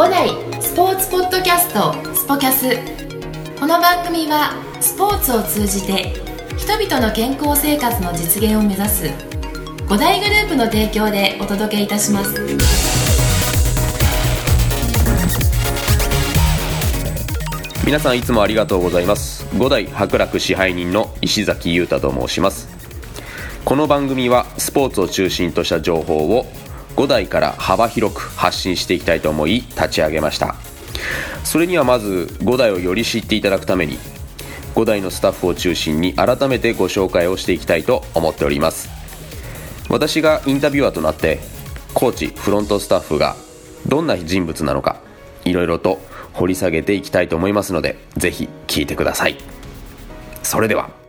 [0.00, 0.30] 五代
[0.62, 1.92] スポーツポッドキャスト。
[2.14, 2.70] スポキャス。
[3.60, 6.14] この番組はスポーツを通じて
[6.56, 9.10] 人々の健康生活の実現を目指す
[9.90, 12.34] 五大グループの提供でお届けいたします。
[17.84, 19.46] 皆さんいつもありがとうございます。
[19.58, 22.70] 五代博楽支配人の石崎裕太と申します。
[23.66, 26.46] この番組はスポーツを中心とした情報を
[26.96, 30.56] 5代から幅広く発信していきたいと思い立ち上げました。
[31.44, 33.98] それにはまず5代をより知っていただくために
[34.74, 38.88] 5代のスタッフを中心に改めてご紹介をしていきたいと思っております。
[39.88, 41.40] 私がインタビュアーとなって
[41.94, 43.34] コーチフロントスタッフが
[43.86, 45.00] どんな人物なのか
[45.44, 45.98] いろいろと
[46.32, 49.36] 掘り下げていきたいと思いますのでぜひ聞いてください。
[50.42, 50.99] それでは。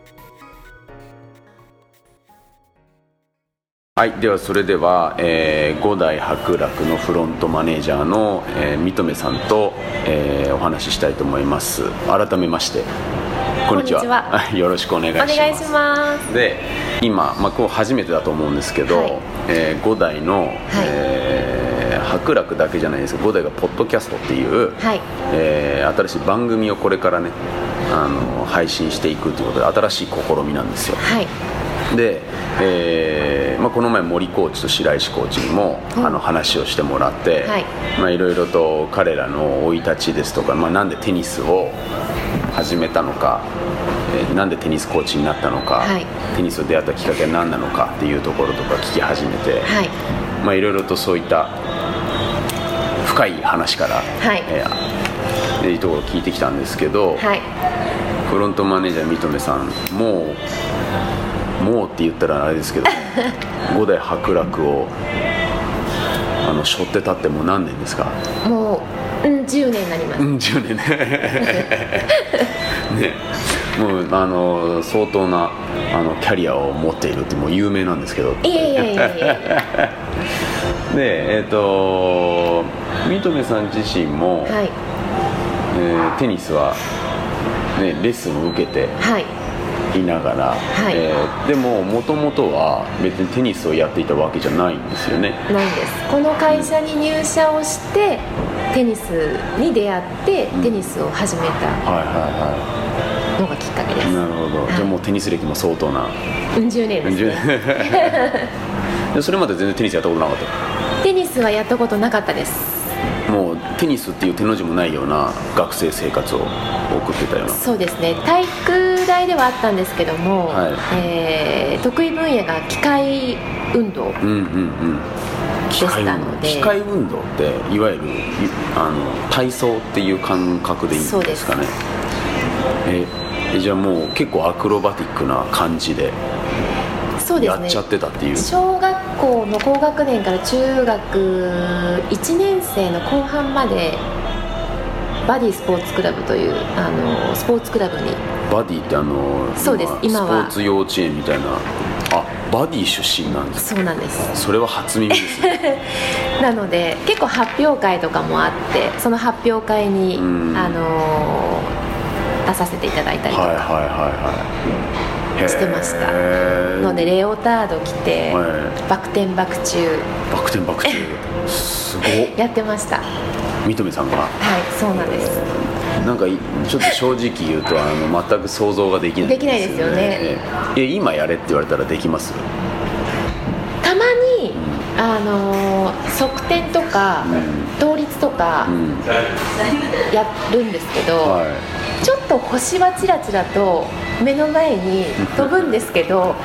[4.02, 9.74] はいではそれでは、えー、五代博楽のフロントマネージャーの、えー、三留さんと、
[10.08, 11.84] えー、お話ししたいと思います。
[12.08, 12.84] 改めまして
[13.70, 14.42] こんにちは。
[14.58, 15.34] よろしくお願いします。
[15.34, 16.34] お願いします。
[16.34, 16.60] で
[17.04, 19.14] 今、まあ、今日初めてだと思うんですけど、はい、
[19.50, 20.52] えー、五代の、はい、
[20.88, 27.30] えー、博楽だけじゃないですけど五代がポッドキャストっていう、はい、えー、新しい番組をこれからね
[27.94, 31.28] あの配信していくということで新しい試みなんですよ、はい
[31.96, 32.22] で、
[32.62, 37.66] えーまあ、この前森コーチと白石コーチにも、あの話をしてもらって、はい。
[38.00, 41.70] まあ、いろいろと彼らの生い立ちですとか、まあ、なんでテニスを
[42.54, 43.42] 始めたのか、
[44.16, 49.90] えー、なんでテニスコーチになったのか、はい、テニスを出会ったきっかけは何なのかっていうところとか聞き始めて、はい。
[50.44, 51.50] まあ、いろいろとそういった
[53.06, 54.44] 深い話から、はい。
[54.48, 57.42] えー、いうところを聞いてきたんですけど、はい、
[58.32, 61.31] フロントマネージャー三留さんもう
[61.62, 62.86] もうって言ったらあれですけど
[63.78, 64.88] 五代伯楽を
[66.50, 68.08] あの背負ってたってもう何年ですか？
[68.48, 68.82] も
[69.24, 70.84] う、うん、10年になります、うん、10年ね。
[73.00, 73.14] ね。
[73.80, 75.50] もうあの相当な
[75.94, 78.36] あのキャリアを持っているってもう有名なんですけど。
[78.44, 79.36] いやいやいやいや
[80.94, 80.98] で
[81.38, 82.64] えっ、ー、と
[83.08, 84.70] 三留さん自身も、はい。
[85.80, 86.74] えー、テニスは、
[87.80, 89.26] ね、レッスンを受けて、はい
[90.00, 90.94] いながら、はい。
[90.96, 95.32] えー、でももともとは別にテニスをやっていたわけじゃないんですよね。
[95.52, 96.10] ないです。
[96.10, 98.20] この会社に入社をして、
[98.74, 99.10] テニス
[99.60, 101.70] に出会ってテニスを始めた
[103.40, 106.08] のがきっかけです、なるほど、はい、じゃあもうテニス歴も相当な。
[106.58, 108.50] うん十年です、ね、
[109.22, 112.81] それまで全然テニスやったことなかったテニスはやったことなかったです
[113.32, 117.54] もうテニスっていう手の字もないような学生生活を送ってたような。
[117.54, 118.14] そうですね。
[118.26, 123.38] 体育大ではあったんですけども、はい、えー、得意分野が機械
[123.74, 124.14] 運動で
[125.72, 127.22] したので、機械運動。
[127.22, 128.04] っていわゆる
[128.76, 131.66] あの体操っていう感覚でいいんですかね。
[132.88, 133.06] え
[133.60, 136.12] じゃあもう結構アクロバティックな感じで
[137.42, 138.38] やっちゃってたっていう
[139.22, 141.18] 校の高学年から中学
[142.10, 143.94] 1年生の後半まで
[145.28, 148.12] バディスポーツクラブというあのスポーツクラブに。
[148.52, 149.94] バディってあのそうです。
[150.02, 150.50] 今は。
[150.50, 151.46] スポーツ幼稚園みたいな。
[152.14, 154.42] あバディ出身なんですそうなんです。
[154.44, 155.82] それは初耳ですね。
[156.42, 160.18] なので結構発表会とかもあってその発表会に
[160.56, 161.62] あの
[162.48, 163.48] 出させていただいたりとか。
[163.48, 166.12] はいはいはいはいしてました。
[166.82, 168.34] のでレオタード着て
[168.90, 169.78] バク転バク宙。
[170.32, 170.92] バク転バク宙。
[171.48, 172.04] すご
[172.42, 173.00] やってました。
[173.66, 174.18] 三留さんが。
[174.18, 174.28] はい
[174.80, 175.40] そうなんです。
[176.06, 176.26] なんか
[176.68, 180.38] ちょっと正直言うとあの全く想像ができないで、ね、できないですよね。
[180.76, 182.34] え今やれって言われたらできます？
[183.84, 184.02] たま
[184.42, 188.98] に、うん、あの側転とか、うん、倒立とか、うん、
[190.14, 191.46] やるんですけど、はい
[192.04, 193.86] ちょっと星はちらちらと
[194.24, 195.06] 目の前に
[195.38, 196.36] 飛ぶんですけど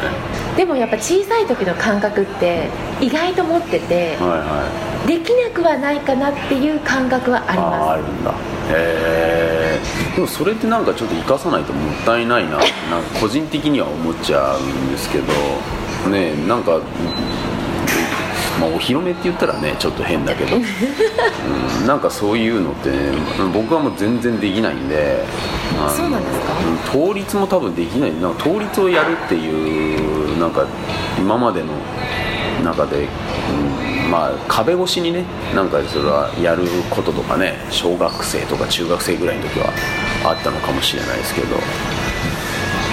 [0.57, 2.69] でもやっぱ小さい時の感覚って
[3.01, 7.91] 意外と持ってて、はいはい、できなくはないかなっていう感覚はあります。
[7.91, 8.33] あるんだ。
[8.33, 8.35] へ
[8.73, 9.81] え
[10.15, 12.67] でもそれってなんかちょっと生かさないともったいないななんか
[13.21, 15.25] 個人的には思っちゃうんですけど
[16.11, 16.81] ねなんか
[18.61, 22.97] まあ、お披露目って言ったらねちょっと変だけど、 うん、なんかそういうのって、ね、
[23.53, 25.25] 僕はもう全然できないんで。
[25.95, 26.53] そうなんですか、
[26.93, 28.15] 倒立も多分できない。
[28.21, 30.65] なんか倒立をやるっていうなんか
[31.19, 31.69] 今までの
[32.65, 33.07] 中で、
[34.05, 35.25] うん、まあ壁越しにね
[35.55, 39.67] なんかそれはやることとかね小学生とか中学生ぐらいの時は
[40.25, 41.57] あったのかもしれないですけど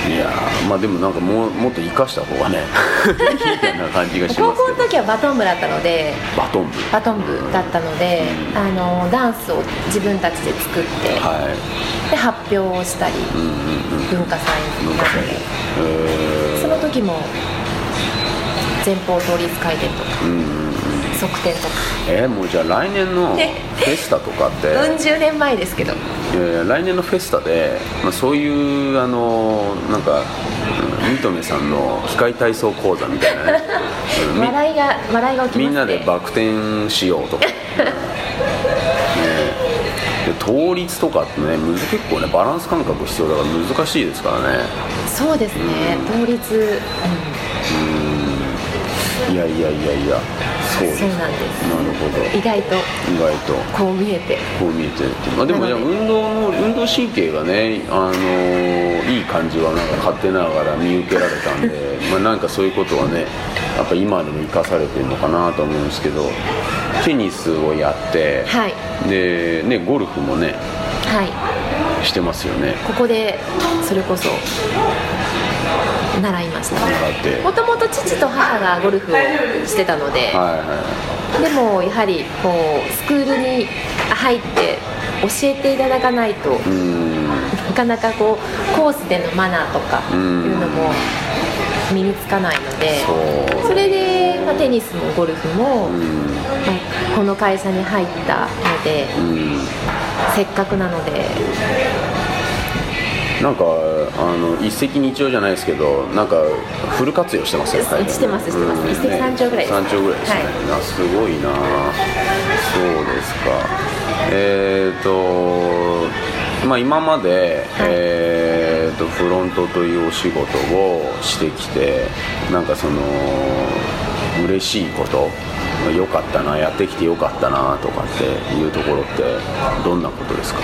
[0.07, 0.29] いや
[0.67, 2.59] まあでもなんかもうもっと生かした方がね
[3.07, 3.15] み
[3.59, 8.63] たいな感じがします高校の時はバトン部だったのでバトン部バトン部だったので、うん、あ
[9.03, 11.47] のダンスを自分たちで作って、は
[12.07, 13.49] い、で発表をしたり、うんうんう
[14.03, 17.21] ん、文化祭になってその時も
[18.85, 20.63] 前方倒立回転とか、うんうん
[21.23, 21.73] 側転とか
[22.09, 25.93] えー、もうじゃあ来年のフェスタとかってうん十年前ですけど
[26.33, 28.47] いやいや来年のフェスタで、まあ、そうい
[28.95, 30.23] うあのなんか
[31.01, 33.61] 三富さんの機械体操講座みたいなね。
[34.39, 37.53] 笑いが笑いがね、みんなでバク転しようとか、 ね、
[40.25, 41.57] で倒立とかってね
[41.91, 44.65] 結構ねバランス感覚必要だから難しいですからね。
[45.07, 46.81] そうですね、うん、倒立。
[49.29, 49.35] うん。
[49.35, 50.17] いやいやいやいや
[50.79, 51.67] そうなんです。
[51.69, 52.37] なるほど。
[52.37, 52.75] 意外と。
[52.75, 53.53] 意外と。
[53.77, 54.37] こう見えて。
[54.59, 55.03] こう見えて
[55.37, 63.25] まあ、でもじゃ運動の運動神経がねあのいい感じはなんか勝手ながら見受けられたんで まあなんかそういうことはね
[63.77, 66.31] やっぱ今でも生かされてるのかなと思うんですけど
[67.03, 68.73] テニスをやって、はい、
[69.09, 70.55] でねゴルフもね、
[71.05, 71.52] はい、
[72.03, 72.75] してますよね。
[72.85, 73.39] ここで
[73.81, 74.29] それこそ
[76.21, 77.43] 習いました。
[77.43, 79.15] もともと父と母がゴルフを
[79.65, 80.55] してたので、は
[81.39, 82.49] いはい、でもやはりこ
[82.87, 83.67] うスクールに
[84.09, 84.77] 入って
[85.21, 90.91] 教えていただかないとなかなかこうコースでのマナーとかいうのも
[91.93, 93.03] 身につかないので
[93.65, 99.07] それで、まあ、テニスもゴルフも、まあ、この会社に入ったので
[100.35, 101.23] せっかくなので。
[103.41, 106.37] なんかあの一石二鳥じゃないですけどなんか
[106.91, 111.49] フル活用してますよねしてますしてます、うん、一石三鳥ぐらい三鳥ぐらいですね、はい、すごいな。
[112.73, 113.49] そうですか。
[114.31, 120.39] えっ、ー、とまあ今まで、はい、えーと、フロントというお仕事
[120.73, 122.07] をしてきて
[122.51, 123.01] なんかその
[124.45, 125.29] 嬉しいこと
[125.91, 128.23] 良かったなやってきてよかったなとかって
[128.55, 129.23] いうところって
[129.83, 130.59] どんなことですか？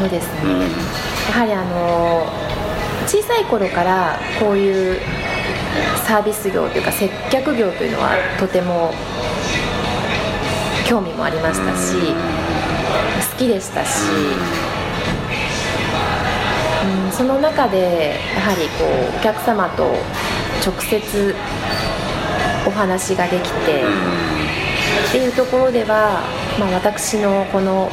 [0.00, 2.26] そうですね、うん、やはりあの
[3.06, 5.00] 小さい頃からこういう
[6.04, 8.92] サービス業というか接客業というのはとても
[10.86, 11.94] 興味もありましたし、
[13.32, 14.02] 好きでしたし、
[16.84, 19.84] うん、その中でやはりこうお客様と
[20.64, 21.34] 直接
[22.66, 23.82] お話ができて、
[25.08, 26.22] っていうところでは、
[26.58, 27.90] まあ、私のこの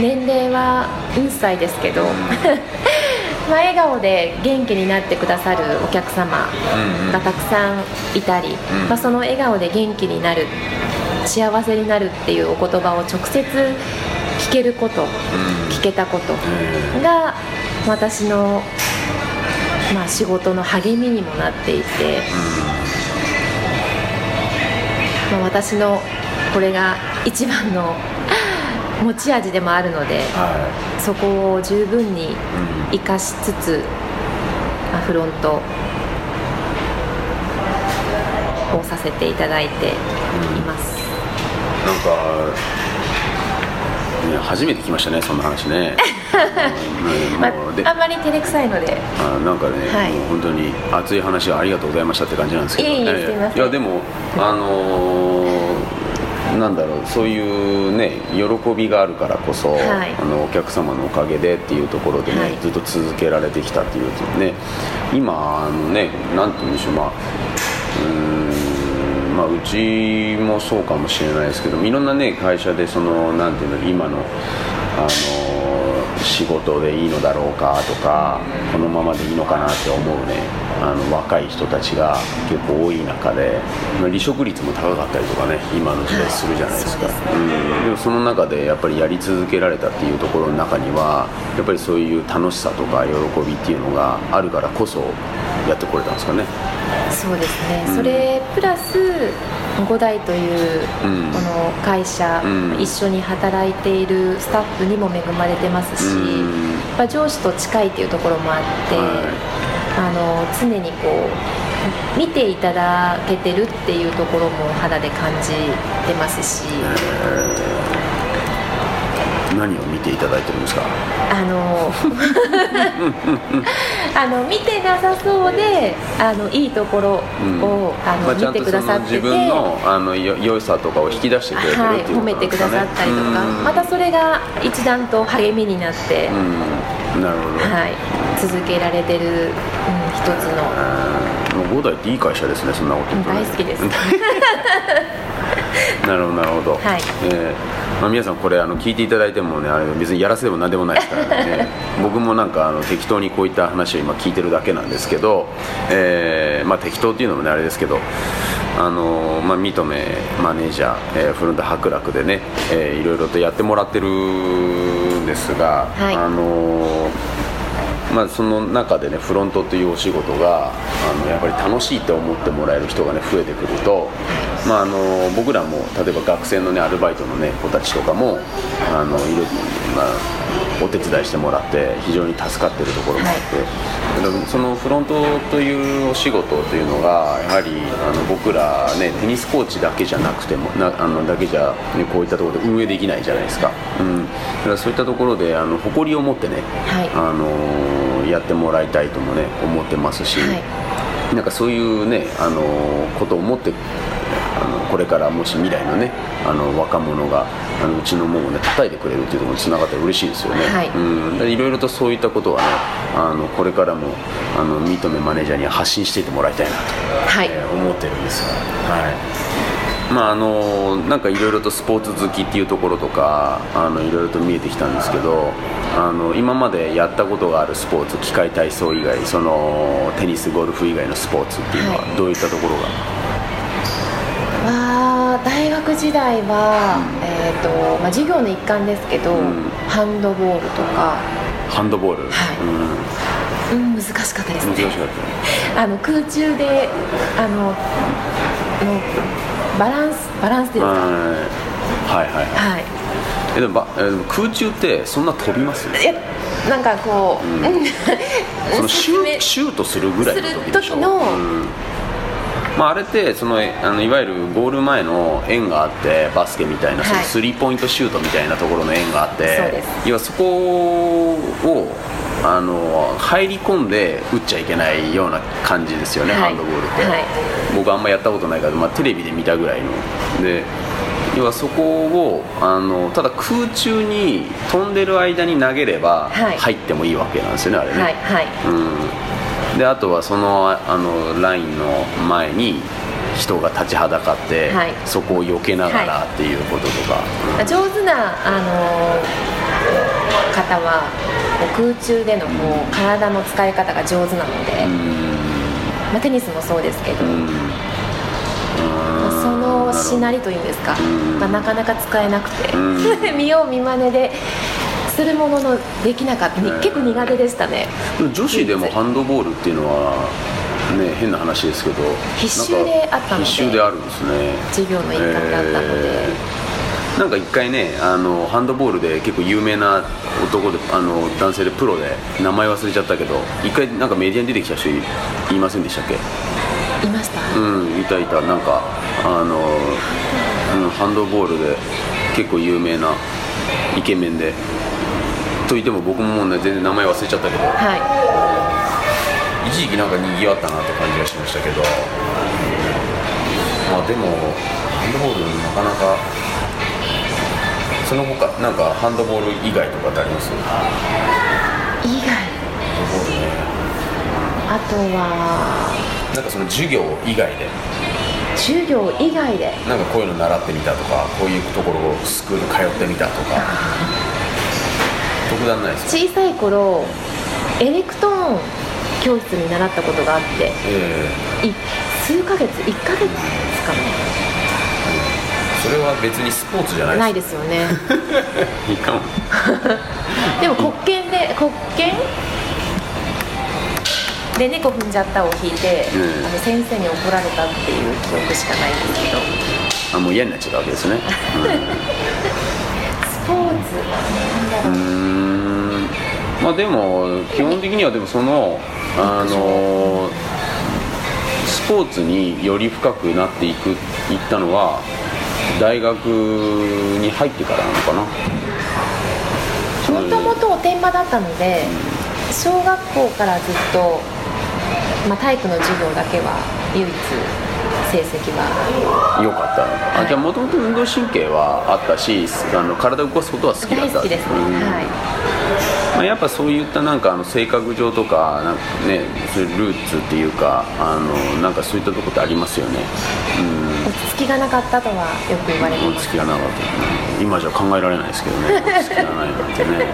[0.00, 2.04] 年齢は1歳ですけど
[3.48, 6.48] ま笑顔で元気になってくださるお客様
[7.12, 7.80] がたくさん
[8.16, 8.56] いたり、
[8.88, 10.46] まあ、その笑顔で元気になる
[11.26, 13.40] 幸せになるっていうお言葉を直接
[14.38, 15.06] 聞けること、
[15.68, 16.32] 聞けたこと
[17.02, 17.34] が
[17.86, 18.62] 私の、
[19.94, 22.22] まあ、仕事の励みにもなっていて、
[25.30, 26.00] まあ、私の
[26.52, 27.94] これが一番の
[29.02, 30.68] 持ち味でもあるので、は
[30.98, 32.36] い、そこを十分に
[32.90, 33.82] 生かしつつ、
[34.92, 35.60] うん、フロント
[38.76, 39.92] をさせていただいてい
[40.66, 40.98] ます、
[41.80, 42.10] うん、なんか、
[44.28, 45.96] ね、初めて来ましたねそんな話ね。
[47.40, 48.96] まあ、あんまり照れくさいので。
[49.18, 54.00] あなんかね、はい、もう本当に熱い話をありがとうございましたって感じなんですけど、いいやでも
[54.36, 56.00] あのー
[56.58, 64.54] なんだろうそういうね喜びがあるからこそ、はい、あのお客様のおかげでっていうところでね、はい、ずっと続けられてきたっていうね。
[65.12, 67.12] 今あのねなんて言うんでしょうまあ
[68.04, 68.39] うん
[69.40, 74.18] まあうちもそうかもしれないですけどいろんなね会社でそのなんていうの今の
[74.98, 75.59] あの
[76.40, 78.40] 仕事でいいのだろうかとか
[78.72, 80.40] このままでいいのかなって思うね
[80.80, 82.16] あの若い人たちが
[82.48, 83.60] 結構多い中で、
[84.00, 91.28] まあ、離職率も高かったりとかね今の時代するじゃないですか、はい、うん、でもその中でやっぱりやり続けられたっていうところの中には
[91.58, 93.12] やっぱりそういう楽しさとか喜
[93.44, 95.00] びっていうのがあるからこそ
[95.68, 96.44] やってこれたんですかね。
[97.10, 98.98] そうですね、うん、それプラス
[99.86, 106.29] 5代というこの会社、うん、一緒に働いているスタッフにも恵まれてますし、うん、
[107.08, 109.06] 上司と近いというところもあって、はい、
[109.98, 111.08] あの常にこ
[112.16, 115.52] う見ていただけてるっていうところも肌で感じ
[116.06, 116.68] てますし。
[119.56, 120.82] 何を見ていただいてるんですか？
[121.30, 121.92] あの
[124.14, 127.48] あの見てなさそうであのいいところを、うん、
[128.08, 136.28] あの、まあ、見てくださって自分のあのよ良さとかを引き出してくれてるはい、褒めてくださったりとか、またそれが一段と励みになって、
[137.20, 137.94] なるほど、はい、
[138.40, 139.32] 続けられてる、うん、
[140.14, 140.26] 一つ
[140.56, 140.62] の。
[141.70, 143.82] 五代っていい会社ですねそんなこと大好きです
[146.06, 147.00] なるほどなるほど、はい。
[147.24, 151.68] えーまあ、皆さんこれあの聞いていただいてもねあれ別にやらせでも何でもないですからね。
[152.02, 155.48] 僕もなんかあの適当にこういった話を今聞いてるだけなんですけど、
[155.90, 157.98] えーまあ、適当っていうのもねあれですけど
[158.78, 162.40] あのまあ、認めマネージャー、えー、フロント伯楽でね、
[162.72, 167.10] えー、いろいろとやってもらってるんですが、はい、あの
[168.14, 174.08] まあ、その中でねフロントというお仕事があのやっぱり楽しいって思ってもらえる人がね増えてくると、
[174.66, 178.38] まあ、あの僕らも例えば学生のねアルバイトのね子たちとかも
[178.92, 179.44] あのいろ、
[179.94, 185.14] まあ、お手伝いしてもらって非常に助かってるところもあって、はい、そのフロント
[185.50, 194.32] というお仕事というのがやはりあの僕らねテニスコーチだけじゃなくてもなあのだけじゃ、ね、こういったところで運営できないじゃないですか、うん、だ
[194.64, 202.62] からそういったところであの誇りを持ってね、はい、あのやってもらいたいともね思ってますし、はい、なんかそういうねあの
[203.18, 203.72] ことを思って
[204.60, 206.12] あのこれからもし未来のね
[206.46, 207.46] あの若者が
[207.82, 210.88] あのうちの門をね叩いてくれるっていうところにつながったら嬉しいですよね、はい。
[210.90, 212.68] うん、いろいろとそういったことはね
[213.16, 214.08] あのこれからも
[214.58, 216.82] あの認めマネージャーには発信していってもらいたいなと、
[217.26, 217.48] はい。
[217.50, 218.94] えー、思ってるんですが。
[218.94, 219.59] はい
[220.12, 225.52] まああのなんかいろいろとスポーツ好きっていうところとかあのいろいろと見えてきたんですけど
[225.96, 232.82] あの今までやったことがあるスポーツ機械体操以外そのテニスゴルフ以外のスポーツっていうのはどういったところが、
[234.72, 237.68] はい、大学時代は、うん、えーと
[238.02, 241.16] まあ、授業の一環ですけど、うん、ハンドボールとか。
[241.68, 242.24] ハンドボール？
[242.30, 242.58] はい、
[243.74, 244.74] うん、うん、難しかったですね。
[244.74, 245.08] 難しかっ
[245.76, 245.78] た。
[245.82, 246.88] あの空中で
[247.38, 247.74] あのの
[249.80, 250.86] バランスバランスですか。
[250.86, 251.00] はい。
[252.06, 252.84] はいはい、はい。
[253.56, 255.88] えでもえでも空中ってそんな飛びます
[256.68, 257.62] なんかこう、うん、
[258.76, 261.36] そのシュシュートするぐらいの時の、う。
[261.38, 261.66] ん。
[262.78, 271.96] まあ、あれってそのあのいわゆるゴール前の円があってバスケみたいな、そのスリーポイントシュートみたいなところの円があって要はそこを
[272.42, 277.24] あの入り込んで打っちゃいけないような感じですよね、はい、ハンドボールって、はい、
[277.76, 279.90] 僕あんまやったことないから、まあ、テレビで見たぐらいの。
[280.42, 280.64] で
[281.36, 288.46] 要はそこをあのただ空中に飛んでる間に投げれば入ってもいいわけなんですよね、あれね、はいはい。
[289.72, 292.82] うん、であとはそのあのラインの前に
[293.36, 297.14] 人が立ちはだかって、はい、そこを避けながらっていうこととか、
[297.56, 299.49] はい、上手なあの
[300.52, 301.08] 方は
[301.76, 302.52] 空中でのこ
[302.88, 304.86] う体の使い方が上手なので、
[306.12, 307.38] まあ、テニスもそうですけど、ま
[309.28, 310.96] あ、そのしなりというんですか、
[311.38, 314.30] まあ、なかなか使えなくて 見よう見まねで
[315.14, 317.88] するもののできなかった、結構苦手でしたね。
[318.32, 320.14] 女子でもハンドボールっていうのは
[320.96, 321.96] ね、変な話ですけど
[322.38, 324.54] 必修であったので必修であるんですね。
[324.70, 326.69] 授業の一環だったので、えー
[327.20, 330.02] なんか一回ねあのハンドボールで結構有名な
[330.42, 336.14] 男であの男性でプロで名前忘れちゃったけど一回なんかメディアに出てきた人いませんでしたっけ？
[336.14, 337.40] いました。
[337.60, 338.40] うんいたいた。
[338.40, 338.80] なんか
[339.22, 339.58] あの、
[340.82, 341.76] うん、ハンドボールで
[342.34, 343.12] 結構有名な
[343.98, 344.54] イケメンで。
[345.68, 347.94] といっても僕ももうね全然名前忘れちゃったけど、は
[349.68, 351.82] い、一時期なんかにぎわったなって感じがしましたけど。
[353.92, 356.16] まあでもハンドボールなかなか
[358.10, 360.50] その他なんかハンドボール以外とかってあります？
[362.02, 362.34] 以外。
[364.66, 365.94] あとは
[366.34, 367.70] なんかその授業以外で。
[368.56, 369.70] 授業以外で。
[369.86, 373.62] なんかこういうの習ってみたとかこういうところをスクール通ってみたとか。
[375.48, 377.04] 特段ないです小さい頃
[377.78, 378.58] エレクトーン
[379.22, 381.72] 教室に習ったことがあって、えー、
[382.26, 383.28] 数ヶ月1ヶ月
[383.86, 384.29] かな
[385.82, 387.86] それは別にスポーツじゃないないですよね。
[388.88, 389.20] いいかも。
[390.60, 392.12] でも国権で国権
[394.58, 399.38] で猫踏んじゃったを引いて、うん、あの先生に怒られたっていう記憶しかないんですけど。
[400.12, 401.26] あもう嫌になっちゃったわけですね、うん、ス
[403.46, 404.08] ポーツな
[404.58, 404.92] んだろう。
[404.92, 406.10] うん。
[406.62, 408.80] まあでも基本的にはでもその
[409.16, 410.28] あの
[411.66, 413.96] スポーツにより深くなっていくいっ
[414.50, 414.98] たのは
[415.78, 418.22] 大学に入ってからなのかな。
[420.20, 421.84] もともとおてんばだったので、
[422.50, 424.20] 小学校からずっと、
[425.28, 426.58] まあ、体育の授業だけは
[426.94, 427.08] 唯一
[428.10, 429.40] 成績は。
[429.42, 434.14] 良かった、はい、あじゃあもともと運動神経はあったしあの体を動かすことは好きだった。
[434.14, 439.20] 大好きですね、はいまあ、やっぱそういったなんかあの性格上とかなんか、ね、
[439.54, 442.98] そういうルーツっていうかあのなんかそういったところってありますよね、
[443.58, 446.60] うん、落ち着きがなかったとはよく言われて落ち着きがなかっ
[447.38, 448.82] た、今じゃ考えられないですけどね。
[448.84, 450.06] 落ち着きがないなんてね。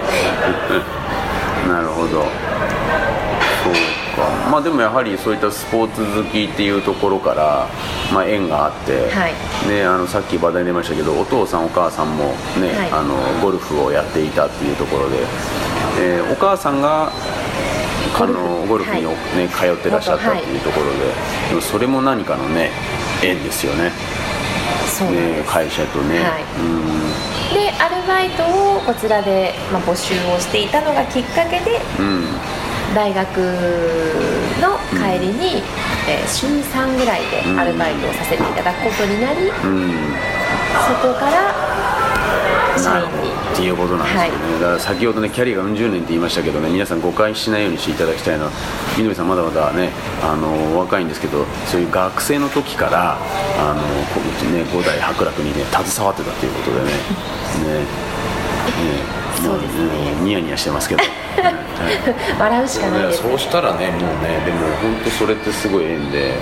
[1.69, 2.09] なるほど。
[2.09, 4.51] そうか。
[4.51, 7.69] まあでもやはりそういったスポーツ好きっていうところから、
[8.13, 9.35] まあ、縁があって、はい、
[9.69, 12.25] ね、あのさっき話題に出ましたけどお父さんお母さんも
[12.61, 15.19] ね、はい、あのゴルフをやっていたっていうところで、
[15.99, 17.11] えー、お母さんが
[18.19, 20.99] あのゴルフに、ね、はい、通ってらっしゃったっていうところで、
[21.51, 22.71] でもそれも何かのね
[23.23, 23.91] 縁ですよね。
[25.11, 27.55] ね会社とね、はい、うん。
[27.55, 32.25] でアルバイトをこちらで、まあ、募集をしていたのがきっかけで、うん。
[32.95, 33.37] 大学
[34.63, 35.63] の帰りに、
[36.09, 41.66] えー、週3ぐらいでアルバイトをさせていただくことになり、そこから
[42.79, 48.47] 社員にっていうことなんですよね、はい、だから先ほどねキャリアが40年って言いましたけどね皆さん誤解しないようにしていただきたいの。
[48.47, 48.51] は
[48.97, 49.91] 南さんまだまだね
[50.23, 53.19] あの若いんですけどそういう学生の時から
[53.59, 53.83] あの、
[54.53, 56.93] ね、五代伯楽にね携わってたということでね。
[57.65, 57.81] ね。
[57.81, 57.87] ね。
[59.43, 60.15] そうですね。
[60.23, 61.03] ニヤニヤしてますけど。
[62.39, 66.35] 笑うしかないそうしたらねもうねでも本当それってすごい縁で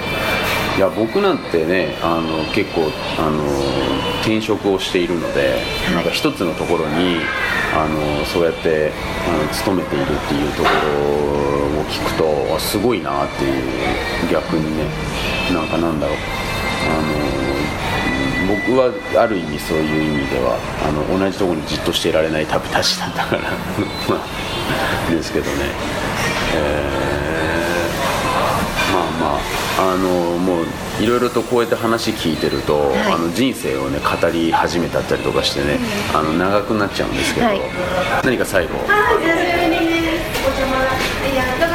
[0.77, 3.43] いや僕なんてねあの結構あの
[4.23, 5.55] 転職をしているので、
[5.87, 7.21] はい、なんか一つのところに
[7.75, 8.91] あのそうやって
[9.29, 14.89] あの勤めているっていうところを聞くとすごいなっていう逆にね
[15.53, 16.17] なんかなんだろう。
[16.85, 17.15] あの
[18.47, 23.51] 僕はある意味そういう意味ではあの同じところにじっとしていられない旅たちだったから
[25.11, 25.53] ですけどね、
[26.55, 27.44] えー、
[28.95, 30.67] まあまああのもう
[31.03, 35.81] いろいろとこうやって話聞いてると、はい、あの人生をね語り始めたったりとかしてね、
[36.15, 37.61] あの長くなっちゃうんですけど、はい、
[38.25, 38.75] 何か最後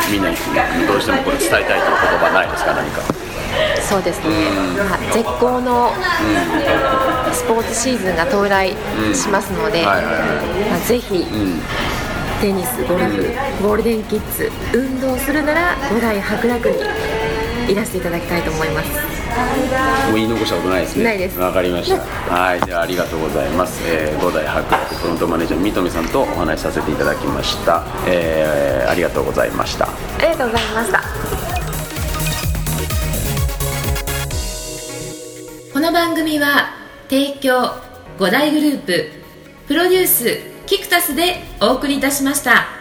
[0.09, 0.37] みんなに
[0.87, 1.83] どうしてもこれ伝えたいという言
[2.19, 2.73] 葉ないですか？
[2.73, 3.01] 何か。
[3.81, 5.91] そうですね、うん、絶好の
[7.33, 8.69] スポーツシーズンが到来
[9.13, 11.25] しますので、まあ、ぜひ、
[12.39, 13.23] テニス、ゴルフ、
[13.63, 16.77] ゴールデンキッズ運動するなら五代白楽に
[17.69, 18.89] いらしていただきたいと思います。
[20.07, 21.03] もう言い残したことないですね。
[21.03, 21.39] ないです。
[21.39, 21.99] わかりました。
[22.33, 29.85] はいじゃあありがとうございます、えー、五代白楽フロントマネージャー三富さんとお話しさせていただきました、えー、ありがとうございました。
[29.85, 31.03] ありがとうございました。
[35.71, 36.73] この番組は
[37.09, 37.71] 提供
[38.17, 39.11] 5大グループ
[39.67, 42.78] プロデュースキクタスでお送りいたしました。